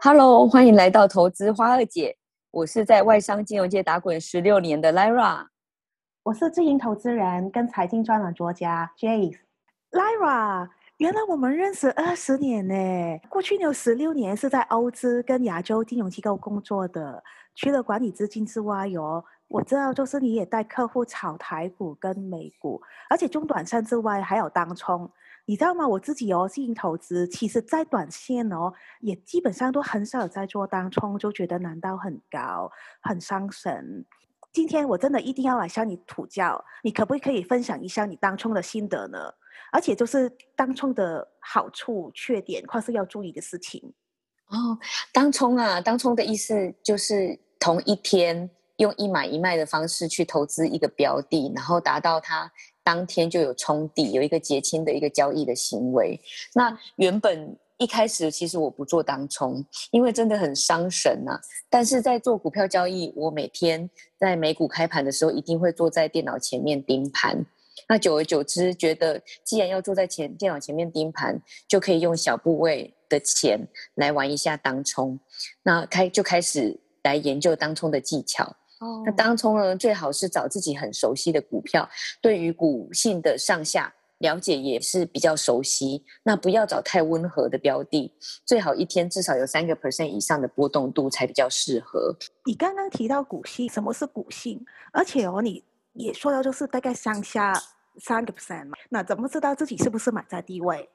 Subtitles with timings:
[0.00, 2.16] Hello，欢迎来到投资花二姐，
[2.52, 5.46] 我是在外商金融界打滚十六年的 Lyra，
[6.22, 9.38] 我是自营投资人跟财经专栏作家 Jace。
[9.90, 10.68] Lyra，
[10.98, 12.74] 原来我们认识二十年呢，
[13.28, 17.24] 过去有十六年是在欧资跟亚洲金融机构工作的，
[17.56, 25.10] 除了管理资金之外，哟，我知道就是你也带客户炒台股跟美股，而且中短线之外还有当冲。
[25.48, 25.86] 你知道吗？
[25.86, 32.70] 我自己哦，进行投资，其实在短线哦，也基本上都很少在做当冲，就觉得难度很高，
[33.00, 34.04] 很伤神。
[34.52, 39.32] 今天我真的一定要来向你讨教，你可不可以分享一下你当冲的心得呢？
[39.70, 43.94] 而且就是当冲的好处、缺点，或是要注意的事情。
[44.48, 44.76] 哦，
[45.12, 52.50] 当冲啊，当冲的意思就是同一天用一买一卖的方式去投资一个标的，然后达到它。
[52.84, 56.20] 当天就有冲抵，有一个结清的一个交易的行为。
[56.54, 61.36] 那原本一开始其实我不做当冲，因为真的很伤神呐、
[61.68, 67.44] 但是在做股票交易，我每天在美股开盘的时候，一定会坐在电脑前面盯盘。
[67.88, 73.58] 那久而久之，觉得既然要坐在前电脑前面盯盘，就可以用小部位的钱
[73.96, 75.18] 来玩一下当冲。
[75.64, 78.54] 那开就开始来研究当冲的技巧。
[78.80, 81.88] 哦，那当冲呢，最好是找自己很熟悉的股票，
[82.20, 86.04] 对于股性的上下了解也是比较熟悉。
[86.22, 88.12] 那不要找太温和的标的，
[88.44, 92.14] 最好一天至少有三个 percent 以上的波动度才比较适合。
[92.44, 94.62] 你刚刚提到股性，什么是股性？
[94.92, 97.54] 而且哦，你也说到就是大概上下
[97.98, 100.88] 三个 percent 嘛，那怎么知道自己是不是买在低位？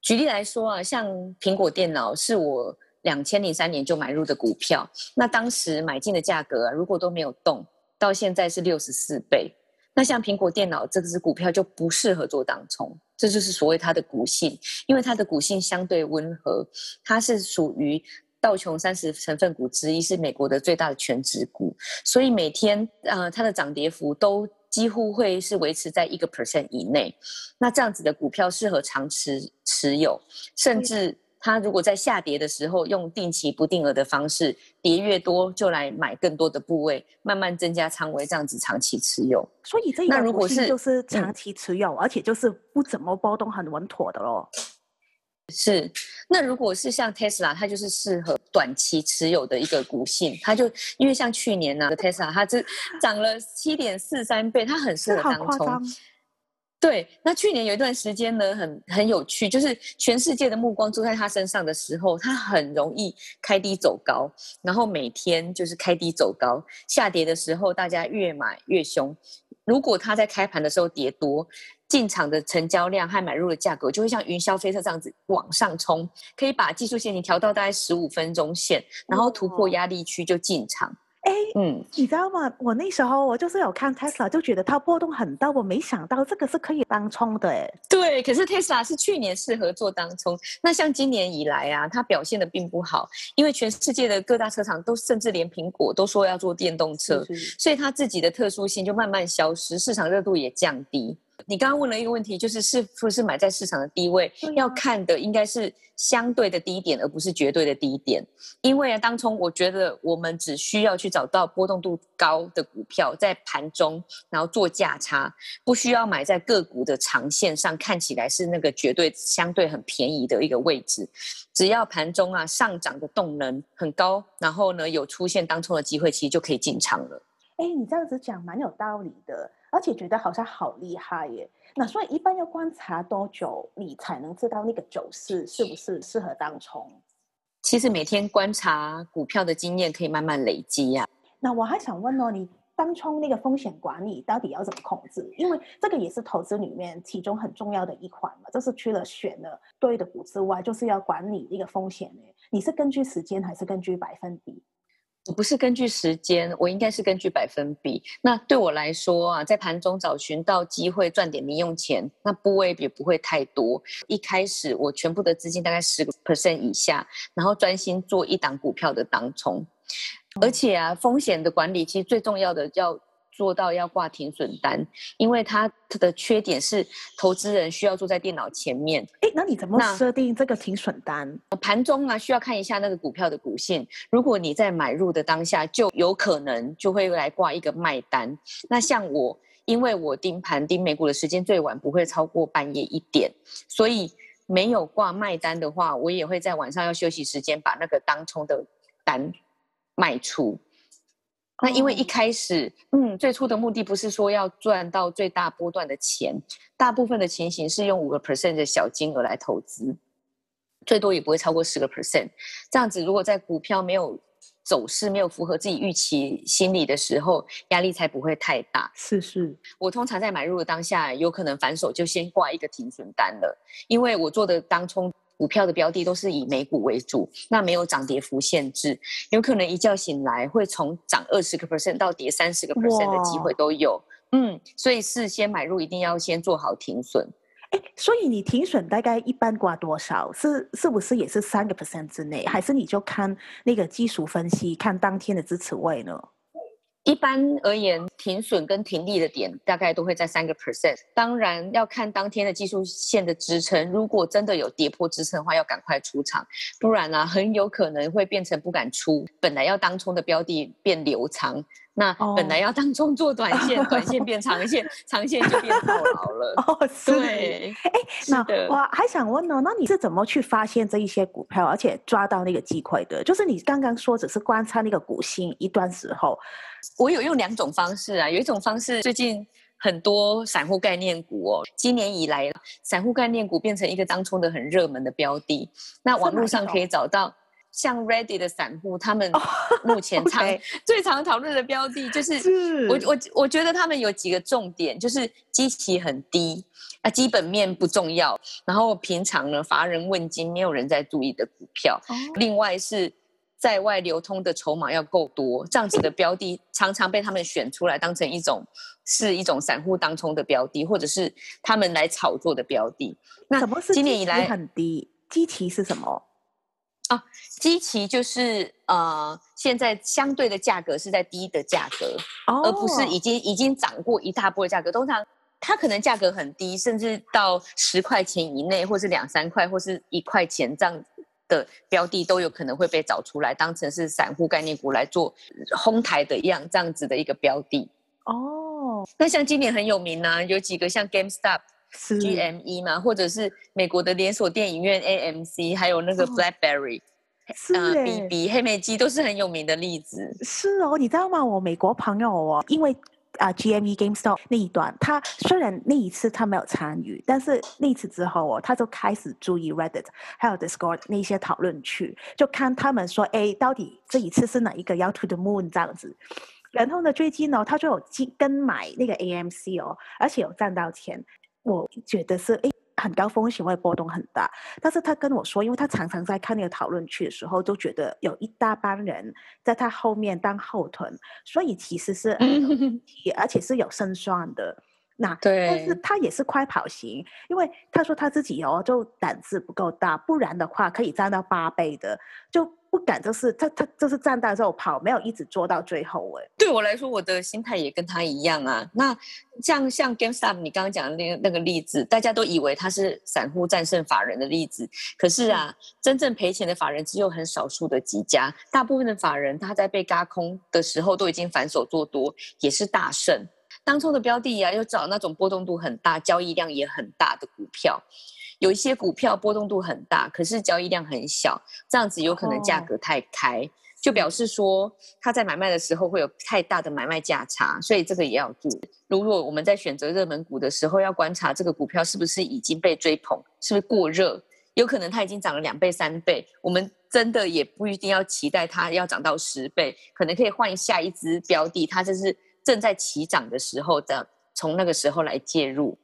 [0.00, 1.06] 举例来说啊，像
[1.40, 2.78] 苹果电脑是我。
[3.02, 7.64] 两千零三年就买入的股票，那当时买进的价格啊，如果都没有动，
[7.98, 9.54] 到现在是六十四倍。
[9.94, 16.66] 那像苹果电脑这支股票就不适合做当冲，这就是所谓它的股性，因为它的股性相对温和，
[17.04, 18.02] 它是属于
[18.40, 27.14] 道琼三十成分股之一，是美国的最大的权值股，所以每天呃它的涨跌幅都几乎会是维持在一个 percent 以内。
[27.58, 30.20] 那这样子的股票适合长持持有，
[30.56, 31.18] 甚至。
[31.40, 39.48] 他如果在下跌的时候，用定期不定额的方式，跌越多就来买更多的部位，慢慢增加仓位，这样子长期持有。
[39.64, 44.48] 所以这那如果是就是长期持有，而且就是不怎么波动，很稳妥的咯。
[45.52, 45.90] 是，
[46.28, 52.64] 那如果是像 Tesla，它就是适合短期持有的一个股性，它就因为像去年呢、啊、，Tesla 它是
[53.00, 55.82] 涨了七点四三倍，它很适合当冲。
[56.80, 64.32] 对，那去年有一段时间呢，很很有趣，就是全世界的目光都在他身上的时候，他很容易开低走高，
[64.62, 69.14] 然后每天就是开低走高，下跌的时候大家越买越凶。
[69.66, 71.46] 如果他在开盘的时候跌多，
[71.86, 80.96] 进场的成交量和买入的价格就会像云霄飞车这样子往上冲，可以把技术线型调到大概十五分钟线，然后突破压力区就进场。
[81.22, 82.50] 哎，嗯，你知道吗？
[82.58, 87.48] 我那时候我就是有看 Tesla，就觉得它波动很大，我没想到这个是可以当冲的。
[87.48, 101.18] 哎，对，可是 Tesla 是去年适合做当冲，那像今年以来啊，它表现的并不好，因为全世界的各大车厂都甚至连苹果都说要做电动车，是是，所以它自己的特殊性就慢慢消失，市场热度也降低。
[101.46, 104.26] 你刚刚问了一个问题，就是是不是买在市场的低位？
[104.42, 108.24] 啊、要看的应该是相对的低点，而不是绝对的低点。
[108.60, 115.34] 因为啊，当冲我觉得我们只需要去找到波动度高的股票，在盘中然后做价差，
[115.64, 121.08] 不需要买在个股的长线上，看起来是那个绝对相对很便宜的一个位置。
[121.52, 127.22] 只要盘中啊上涨的动能很高，然后呢有出现当冲的机会，其实就可以进场了。
[127.56, 129.50] 哎，你这样子讲蛮有道理的。
[129.70, 136.90] 而且觉得好像好厉害耶，那所以一般要观察多久，你才能知道那个走势是不是适合当冲？
[137.62, 141.08] 其实每天观察股票的经验可以慢慢累积呀、啊。
[141.38, 145.30] 那我还想问哦，你当冲那个风险管理到底要怎么控制？
[145.36, 152.22] 因为这个也是投资里面其中很重要的一环嘛，就是除了选了对的股之外，就是要管理那个风险呢。
[152.50, 154.62] 你是根据时间还是根据百分比？
[155.26, 158.02] 我不是根据时间，我应该是根据百分比。
[158.22, 163.82] 那对我来说啊，在盘中找寻到机会赚点零用钱，那部位也不会太多。
[164.06, 169.64] 一开始我全部的资金大概十个 percent 以下，然后专心做一档股票的当冲。
[170.40, 172.98] 而且啊，风险的管理其实最重要的要
[173.32, 174.86] 做到要挂停损单，
[175.16, 176.86] 因为它的缺点是
[177.16, 179.06] 投资人需要坐在电脑前面。
[179.20, 181.38] 哎，那你怎么设定这个停损单？
[181.60, 183.86] 盘中啊，需要看一下那个股票的股性。
[184.10, 188.36] 如果你在买入的当下，就有可能就会来挂一个卖单。
[188.68, 193.32] 那像我，因为我盯盘盯美股的时间最晚不会超过半夜一点，
[193.68, 194.12] 所以
[194.46, 198.64] 没有挂卖单的话，我也会在晚上要休息时间把那个当冲的
[199.04, 199.32] 单
[199.94, 200.58] 卖出。
[201.62, 206.34] 那因为一开始，嗯，最初的目的不是说要赚到最大波段的钱，
[206.76, 209.94] 大部分的情形是用五个 percent 的小金额来投资，
[210.86, 212.28] 最多也不会超过十个 percent。
[212.70, 214.18] 这样子，如果在股票没有
[214.62, 218.90] 走势没有符合自己预期心理的时候，压力才不会太大。
[218.94, 223.58] 是是，我通常在买入的当下，有可能反手就先挂一个停损单了，
[223.88, 225.12] 因为我做的当冲。
[225.40, 229.00] 股票的标的都是以美股为主，那没有涨跌幅限制，
[229.30, 233.98] 有可能一觉醒来会从涨二十个 percent 到跌三十个 percent 的机会都有。
[234.32, 237.26] 嗯，所以事先买入一定要先做好停损。
[237.70, 240.30] 哎，所以你停损大概一般挂多少？
[240.34, 242.44] 是是不是也是三个 percent 之内？
[242.44, 243.34] 还是你就看
[243.64, 246.20] 那个技术分析，看当天的支持位呢？
[247.04, 250.96] 一般而言，停损跟停利的点大概都会在三个 percent。
[251.14, 256.46] 当然要看当天的技术线的支撑，如果真的有跌破支撑的话，要赶快出场，
[256.78, 259.26] 不然呢、啊，很有可能会变成不敢出。
[259.40, 261.64] 本来要当冲的标的变流仓，
[262.00, 263.88] 那本来要当中做短线，oh.
[263.90, 266.54] 短线变长线，长线就变套牢了。
[266.56, 267.74] 哦、 oh，对。
[267.84, 267.92] 哎，
[268.28, 268.38] 那
[268.70, 273.22] 我还想问呢，那你是怎么去发现这一些股票，而且抓到那个机会的？
[273.22, 276.38] 就是你刚刚说只是观察那个股性一段时候。
[276.96, 279.46] 我有用两种方式啊，有一种方式，最近
[279.78, 282.50] 很多散户概念股哦，今年以来，
[282.82, 285.68] 散户概念股变成一个当冲的很热门的标的。
[286.02, 287.34] 那网络上可以找到
[287.72, 289.30] 像 Reddit 的散户，他们
[289.84, 290.60] 目前常、oh, okay.
[290.84, 296.64] 最常讨论的标的就是，是我我我觉得他们有几个重点，就是基期很低
[297.02, 302.00] 啊，基本面不重要，然后平常呢乏人问津，没有人在注意的股票。
[302.08, 302.18] Oh.
[302.36, 303.12] 另外是。
[303.60, 308.64] 在外流通的筹码要够多，这样子的标的常常被他们选出来当成一种
[309.04, 311.30] 是一种散户当冲的标的，或者是
[311.62, 313.14] 他们来炒作的标的。
[313.48, 313.60] 那
[313.92, 316.22] 今年以来很低，基期是什么？
[317.10, 317.24] 啊，
[317.60, 322.16] 基期就是呃，现在相对的价格是在低的价格，
[322.46, 324.90] 哦，而不是已经已经涨过一大波的价格。
[324.90, 325.24] 通常
[325.60, 331.04] 它可能价格很低，甚至到十块钱以内，或是两三块，或是一块钱这样。
[331.50, 335.34] 的标的都有可能会被找出来，当成是散户概念股来做
[335.76, 337.90] 哄抬的一样这样子的一个标的
[338.22, 339.04] 哦。
[339.18, 341.58] 那像今年很有名呢、啊，有几个像 GameStop、
[341.92, 350.36] GME 嘛，或者是美国的连锁电影院 AMC，还有那个 BlackBerry、啊，BB 黑莓机都是很有名的例子。
[350.42, 351.44] 是哦，你知道吗？
[351.44, 352.96] 我美国朋友哦，因为。
[353.38, 360.04] 啊，GME GameStop 那一段，他虽然那一次他没有参与，但是那次之后哦，他就开始注意 Reddit
[360.36, 366.14] 还有 Discord 那些讨论区，就看他们说，哎，到底这一次是哪一个要 to the moon 这样子。
[366.72, 368.02] 然后呢，最近呢，他就有
[368.36, 371.24] 跟买那个 AMC 哦，而且有赚到钱，
[371.62, 372.70] 我觉得是哎。
[373.02, 374.46] 很高风险会波动很大，
[374.78, 379.32] 但是他跟我说，因为他常常在看那个讨论区的时候，都觉得有一大帮人
[379.64, 382.36] 在他后面当后盾，所以其实是
[383.38, 384.82] 而且是有胜算的。
[385.22, 392.18] 那对，但是他也是快跑型，因为他说他自己哦，就胆子不够大，不然的话可以站到八倍的，
[392.50, 396.48] 就不敢就是他他就是站到之后跑，没有一直做到最后哎。
[396.56, 398.88] 对我来说，我的心态也跟他一样啊。
[398.94, 399.14] 那
[399.62, 413.46] 像像 GameStop 你刚刚讲的那个那个例子，大家都以为他是散户战胜法人的例子，可是啊，真正赔钱的法人只有很少数的几家，大部分的法人他在被嘎空的时候都已经反手做多，也是大胜。
[413.90, 418.00] 当冲的标的呀、啊，要找那种波动度很大、交易量也很大的股票。
[418.60, 423.70] 有一些股票波动度很大，可是交易量很小，这样子有可能价格太开，哦、
[424.00, 424.88] 就表示说
[425.20, 428.80] 他在买卖的时候会有太大的买卖价差，所以这个也要注意。
[429.08, 434.40] 如果我们在选择热门股的时候，要观察这个股票是不是已经被追捧，是不是过热，
[434.74, 442.36] 有可能它已经涨了两倍、三倍，我们真的也不一定要期待它要涨到十倍，可能可以换下一只标的，它就是。
[442.70, 444.24] 正在起涨的时候的，
[444.54, 445.98] 从那个时候来介入，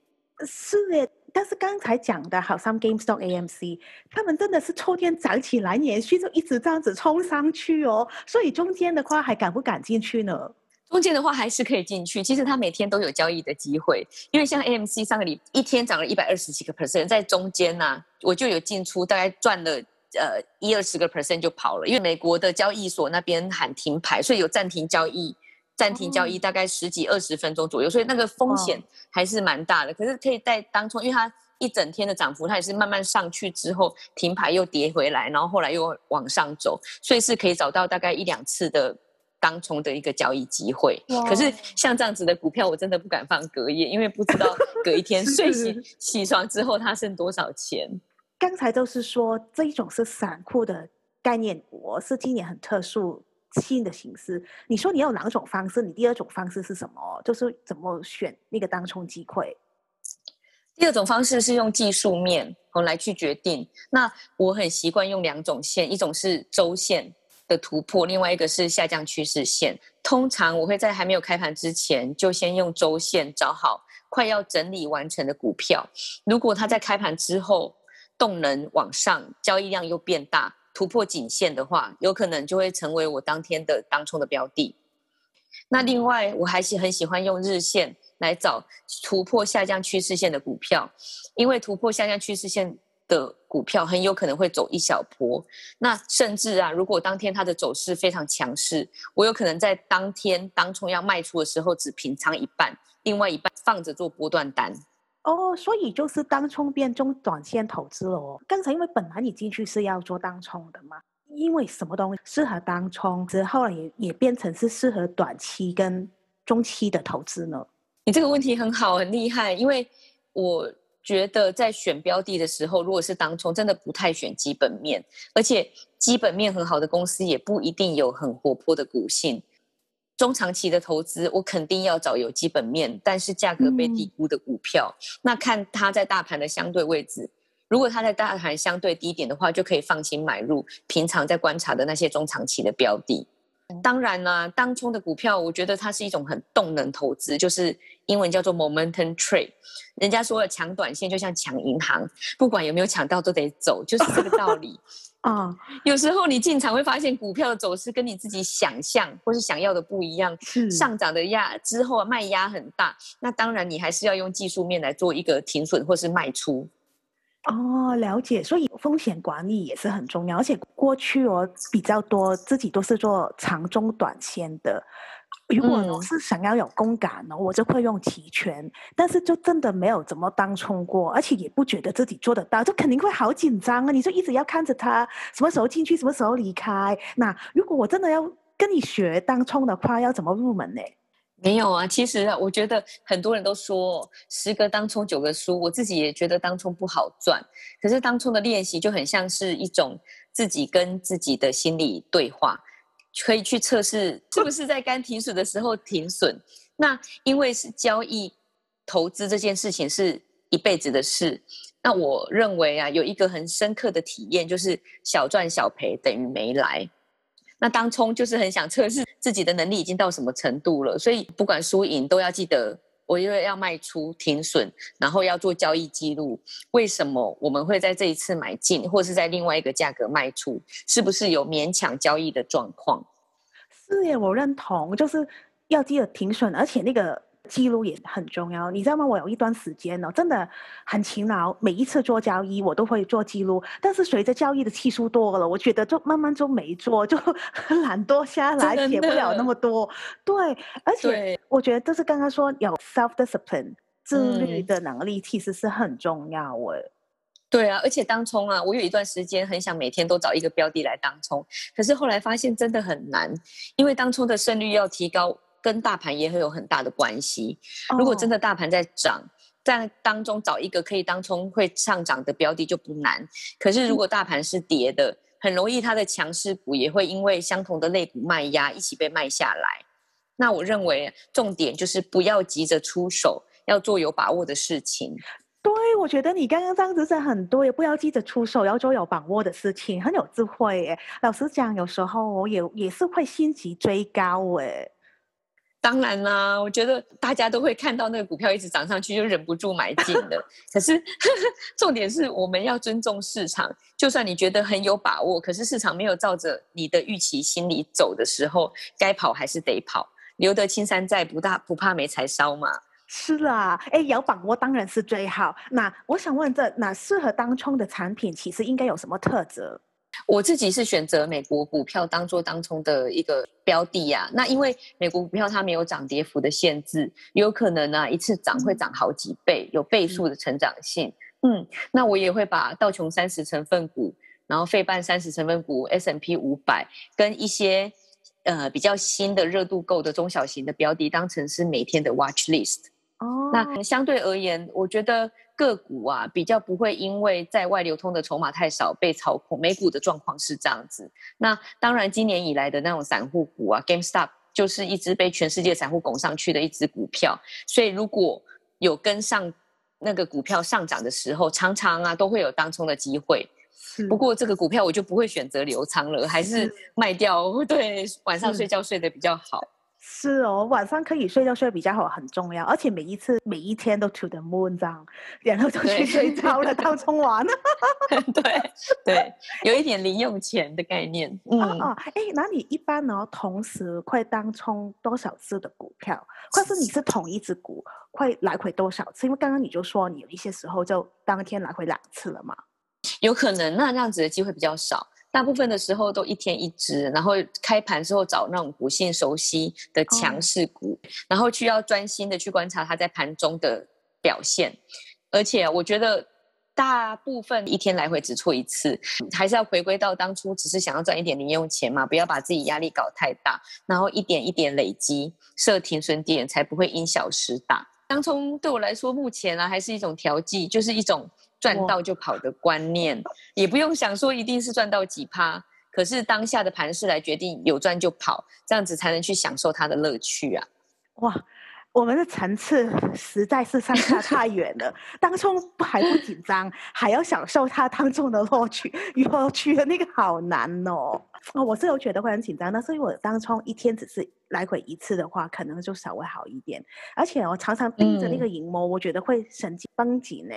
[0.45, 1.09] 是的。
[1.33, 3.79] 但是刚才讲的，好像 GameStop、AMC，
[4.11, 8.09] 他们真的是秋天涨起来，连续就一直这样子冲上去哦。
[8.27, 10.51] 所以中间的话，还敢不敢进去呢？
[10.91, 12.21] 中间的话还是可以进去。
[12.21, 19.71] 其实它每天都有交易的机会，因为像 AMC 上个礼一天涨了一百二十几个 percent，在中间呢、啊，我就有进出，大概赚了
[20.19, 21.87] 呃一二十个 percent 就跑了。
[21.87, 25.37] 因为美国的交易所那边喊停牌，所以有暂停交易。
[25.77, 29.93] 暂停交易大概十几二十分钟左右，所以那个风险还是蛮大的。
[29.93, 38.97] 可是可以在当冲，因为它一整天的涨幅，它也是慢慢上去之后停牌又跌回来，然后后来又往上走，所以是可以找到大概一两次的
[39.39, 41.03] 当冲的一个交易机会。
[41.29, 47.89] 可是像这样子的股票，我真的不敢放隔夜，因为不知道隔一天 睡醒 起床之后它剩多少钱。
[48.39, 50.89] 刚才都是说这一种是散户的
[51.23, 53.23] 概念，我是今年很特殊
[53.61, 54.43] 新的形式。
[54.67, 57.23] 你说你要两种方式，你第二种方式是什么？
[57.25, 59.57] 就是怎么选那个当冲机会？
[60.75, 63.67] 第二种方式是用技术面我来去决定。
[63.91, 67.15] 那我很习惯用两种线，一种是周线
[67.49, 69.79] 的突破，另外一个是下降趋势线。
[70.03, 75.89] 通常我会在还没有开盘之前，就先用周线找好快要整理完成的股票。
[76.25, 77.75] 如果它在开盘之后，
[78.19, 84.77] 动能往上，交易量又变大，突破颈线的话，有可能就会成为我当天的当冲的标的。
[85.71, 88.63] 那另外，我还是很喜欢用日线来找
[89.03, 90.87] 突破下降趋势线的股票，
[91.35, 92.77] 因为突破下降趋势线
[93.09, 95.43] 的股票很有可能会走一小波。
[95.79, 104.75] 那甚至啊，如果当天它的走势非常强势，我有可能在当天当冲要卖出的时候只平仓一半，另外一半放着做波段单。
[105.27, 108.41] 哦，所以就是当冲变中短线投资了哦。
[108.47, 110.99] 刚才因为本来你进去是要做当冲的嘛，
[111.35, 116.09] 因为什么东西适合当冲，之后也也变成是适合短期跟
[116.45, 117.67] 中期的投资呢？
[118.05, 119.53] 你这个问题很好，很厉害。
[119.53, 119.89] 因为
[120.33, 125.05] 我觉得在选标的的时候，如果是当冲，真的不太选基本面，
[125.35, 125.69] 而且
[125.99, 129.43] 基本面很好的公司也不一定有很活泼的股性。
[130.17, 134.95] 中长期的投资，我肯定要找有基本面，但是价格被低估的股票。
[134.99, 137.29] 嗯、那看它在大盘的相对位置，
[137.69, 140.65] 如果它在大盘相对低点的话，就可以放心买入。
[140.87, 143.27] 平常在观察的那些中长期的标的，
[143.69, 149.53] 嗯、当然呢，当冲的股票，我觉得它是一种很动能投资，就是英文叫做 momentum trade。
[149.97, 152.09] 人家说的抢短线就像抢银行，
[152.39, 154.79] 不管有没有抢到都得走，就是这个道理。
[155.23, 155.53] 啊，
[155.85, 166.69] 有时候你进场会发现股票的走势跟你自己想象或是想要的不一样，是上涨的压之后卖压很大，那当然你还是要用技术面来做一个停损或是卖出。
[167.49, 174.81] 哦，了解，所以风险管理也是很重要，而且过去我比较多自己都是做长中短线的。
[175.49, 183.93] 如果我是想要有共感呢，我就会用提拳，但是就真的没有怎么当冲过，而且也不觉得自己做得到，就肯定会好紧张啊！
[183.93, 186.99] 你就一直要看着他什么时候进去，什么时候离开。
[187.15, 188.23] 那如果我真的要
[188.59, 190.83] 跟你学当冲的话，要怎么入门呢？
[191.37, 197.41] 没有啊，其实啊，我觉得很多人都说十个当冲九个输，我自己也觉得当冲不好赚。
[197.81, 199.97] 可是当冲的练习就很像是一种
[200.33, 202.59] 自己跟自己的心理对话。
[203.25, 206.41] 可以去测试是不是在该停损的时候停损。
[206.77, 208.33] 那因为是交易
[208.85, 210.21] 投资这件事情是
[210.51, 211.41] 一辈子的事。
[211.83, 216.89] 那我认为啊，有一个很深刻的体验，就是小赚小赔等于没来。
[217.59, 222.79] 那当冲就是很想测试自己的能力已经到什么程度了，所以不管输赢都要记得。
[223.07, 226.39] 我因为要卖出停损，然后要做交易记录。
[226.73, 230.61] 为什么我们会在这一次买进，或是在另外一个价格卖出？
[230.87, 233.07] 是不是有勉强交易的状况？
[233.89, 235.27] 是耶，我认同，就是
[235.69, 237.26] 要记得停损，而且那个。
[237.47, 239.07] 记录也很重要，你知道吗？
[239.07, 240.49] 我有一段时间呢，真的
[240.85, 243.63] 很勤劳，每一次做交易我都会做记录。
[243.81, 247.17] 但是随着交易的次数多了，我觉得就慢慢就没做，就
[247.83, 249.89] 懒惰下来，写不了那么多。
[250.25, 250.37] 对，
[250.85, 253.75] 而且我觉得就是刚刚说有 self discipline
[254.05, 256.55] 自律的能力，其实是很重要。
[256.55, 256.75] 我、
[257.49, 263.33] 对啊，而且当冲啊，我有一段时间很想每天都找一个标的来当冲，可是后来发现真的很难，
[263.77, 265.37] 因为当冲的胜率要提高。
[265.67, 267.59] 跟大盘也会有很大的关系。
[267.99, 269.21] 如果真的大盘在涨，
[269.65, 273.27] 在当中找一个可以当冲会上涨的标的就不难。
[273.59, 279.85] 可是如果大盘是跌的，很容易它的强势股也会因为相同的类股卖压一起被卖下来。
[280.37, 285.17] 那我认为重点就是不要急着出手，要做有把握的事情。
[285.63, 290.99] 对，我觉得你刚刚这样子是很多，也不要急着出手，要做有把握的事情，很有智慧耶。
[291.23, 294.89] 老实讲，有时候我也也是会心急追高哎。
[295.87, 300.45] 当然啦，我觉得大家都会看到那个股票一直涨上去，就忍不住买进的。
[300.73, 301.01] 可是
[301.79, 310.09] 重点是我们要尊重市场，就算你觉得很有把握，可是市场没有照着你的预期心理走的时候，该跑还是得跑。
[310.39, 312.69] 留得青山在，不大不怕没柴烧嘛。
[313.07, 315.55] 是啊，哎，有把握当然是最好。
[315.71, 319.81] 那我想问这，这那适合当冲的产品，其实应该有什么特质？
[320.27, 324.31] 我自己是选择美国股票当做当冲的一个标的呀、啊。
[324.35, 331.13] 那因为美国股票它没有涨跌幅的限制，有可能呢、啊、一次涨会涨好几倍，有倍数的成长性。
[331.43, 334.13] 嗯，那我也会把道琼三十成分股，
[334.49, 337.93] 然后费半三十成分股，S&P 五百跟一些
[338.43, 342.87] 呃比较新的热度够的中小型的标的当成是每天的 watch list。
[343.19, 345.31] 哦，那相对而言，我觉得。
[345.57, 349.59] 个股啊，比较不会因为在外流通的筹码太少被操控。
[349.59, 351.11] 美股的状况是这样子。
[351.39, 357.37] 那当然，今年以来的那种散户股啊，GameStop 就是一只被全世界散户拱上去的一只股票。
[357.67, 358.41] 所以如果
[358.79, 359.53] 有跟上
[359.99, 363.49] 那个股票上涨的时候，常常啊都会有当冲的机会。
[364.11, 367.51] 不过这个股票我就不会选择留仓了，还是卖掉。
[367.65, 369.67] 对，晚上睡觉睡得比较好。
[370.09, 372.65] 是哦，晚上可以睡觉睡比较好，很重要。
[372.65, 375.05] 而且每一次每一天都 to the moon 这样，
[375.41, 377.53] 然后就去睡觉了，当冲完了。
[378.33, 378.63] 对
[379.05, 379.35] 对，
[379.65, 381.29] 有一点零用钱的概念。
[381.51, 386.25] 嗯哦，哎，那你一般呢，同时会当冲多少次的股票？
[386.53, 389.27] 或是你是同一只股会来回多少次？
[389.27, 392.57] 因为刚刚你就说你有一些时候就当天来回两次了嘛。
[393.21, 395.09] 有可能，那这样子的机会比较少。
[395.37, 403.87] 大部分的时候都一天一支，然后开盘之后找那种股性熟悉的强势股，哦、然后需要专心的去观察它在盘中的
[404.23, 404.75] 表现。
[405.31, 406.27] 而且我觉得
[406.75, 408.99] 大部分一天来回只错一次，
[409.31, 417.87] 还是要回归到当初只是想要赚一点零用钱嘛，不要把自己压力搞太大，然后一点一点累积，设停损点才不会因小失大。
[418.09, 421.29] 当冲对我来说，目前呢、啊、还是一种调剂，就是一种。
[421.75, 423.21] 赚到就跑的观念，
[423.55, 430.67] 也不用想说一定是赚到几趴，可是当下的盘势来决定有赚就跑，这样子才能去享受它的乐趣啊！
[431.17, 431.35] 哇，
[431.91, 434.95] 我们的层次实在是相差太远了。
[435.19, 438.93] 当冲还不紧张，还要享受它当中的乐趣，
[439.31, 441.21] 乐趣的那个好难哦。
[441.55, 446.85] 哦，我是有觉得会很紧张，但是我当冲一天只是来回一次的话，可能就稍微好一点。
[447.17, 450.55] 而且我常常盯着那个荧幕，嗯、我觉得会神经绷紧呢。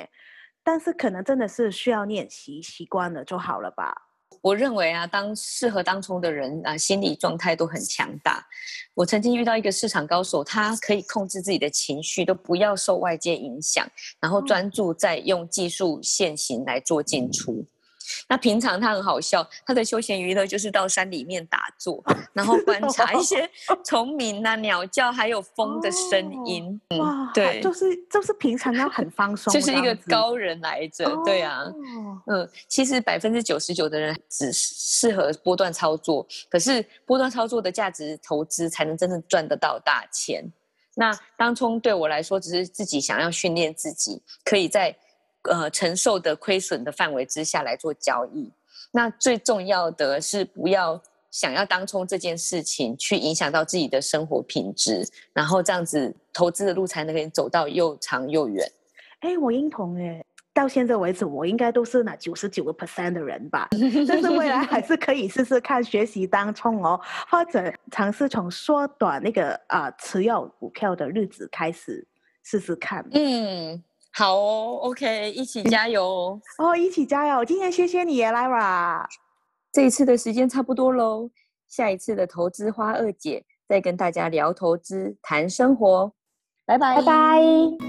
[0.64, 3.94] 但是可能真的是需要练习习惯了就好了吧。
[4.42, 8.48] 我认为啊，当适合当冲的人啊，心理状态都很强大。
[8.94, 13.86] 我曾经遇到一个市场高手，他可以控制自己的情绪，都不要受外界影响，
[14.22, 17.54] 然后专注在用技术线型来做进出。
[17.54, 17.68] 嗯
[18.28, 23.50] 那平常他很好笑，他的休闲娱乐就是到山里面打坐，然后观 察一些
[23.86, 26.80] 虫鸣啊、鸟叫，还有风的声音。
[26.90, 31.10] 哦、哇，对，就是就是平常要很放松，就是一个高人来着。
[31.10, 31.64] 哦、对啊，
[32.28, 40.44] 嗯，其实百分之九十九的人只适合波段操作，可是波段操作的价值投资才能真正赚得到大钱。
[40.96, 44.96] 那当冲对我来说，只是自己想要训练自己，可以在。
[45.44, 48.52] 呃，承受的亏损的范围之下来做交易，
[48.92, 58.70] 那最重要的是不要想要当冲这件事情去影响到自己的生活品质，然后这样子投资的路才能给你走到又长又远。
[59.22, 60.22] 哎，我认同哎，
[60.54, 63.70] 到现在为止我应该都是那九十九个 percent 的人吧，
[64.08, 67.00] 但是未来还是可以试试看学习当冲哦，
[67.30, 72.06] 或者尝试从缩短那个啊、呃、持有股票的日子开始
[72.44, 73.08] 试试看。
[73.14, 73.82] 嗯。
[74.20, 76.42] 好哦，OK，一起加油哦！
[76.58, 77.46] 哦，一起加油！
[77.46, 79.06] 今天谢谢你，Lara。
[79.72, 81.30] 这一次的时间差不多喽，
[81.70, 86.12] 下一次的投资花二姐再跟大家聊投资、谈生活，
[86.66, 87.89] 拜拜，拜拜。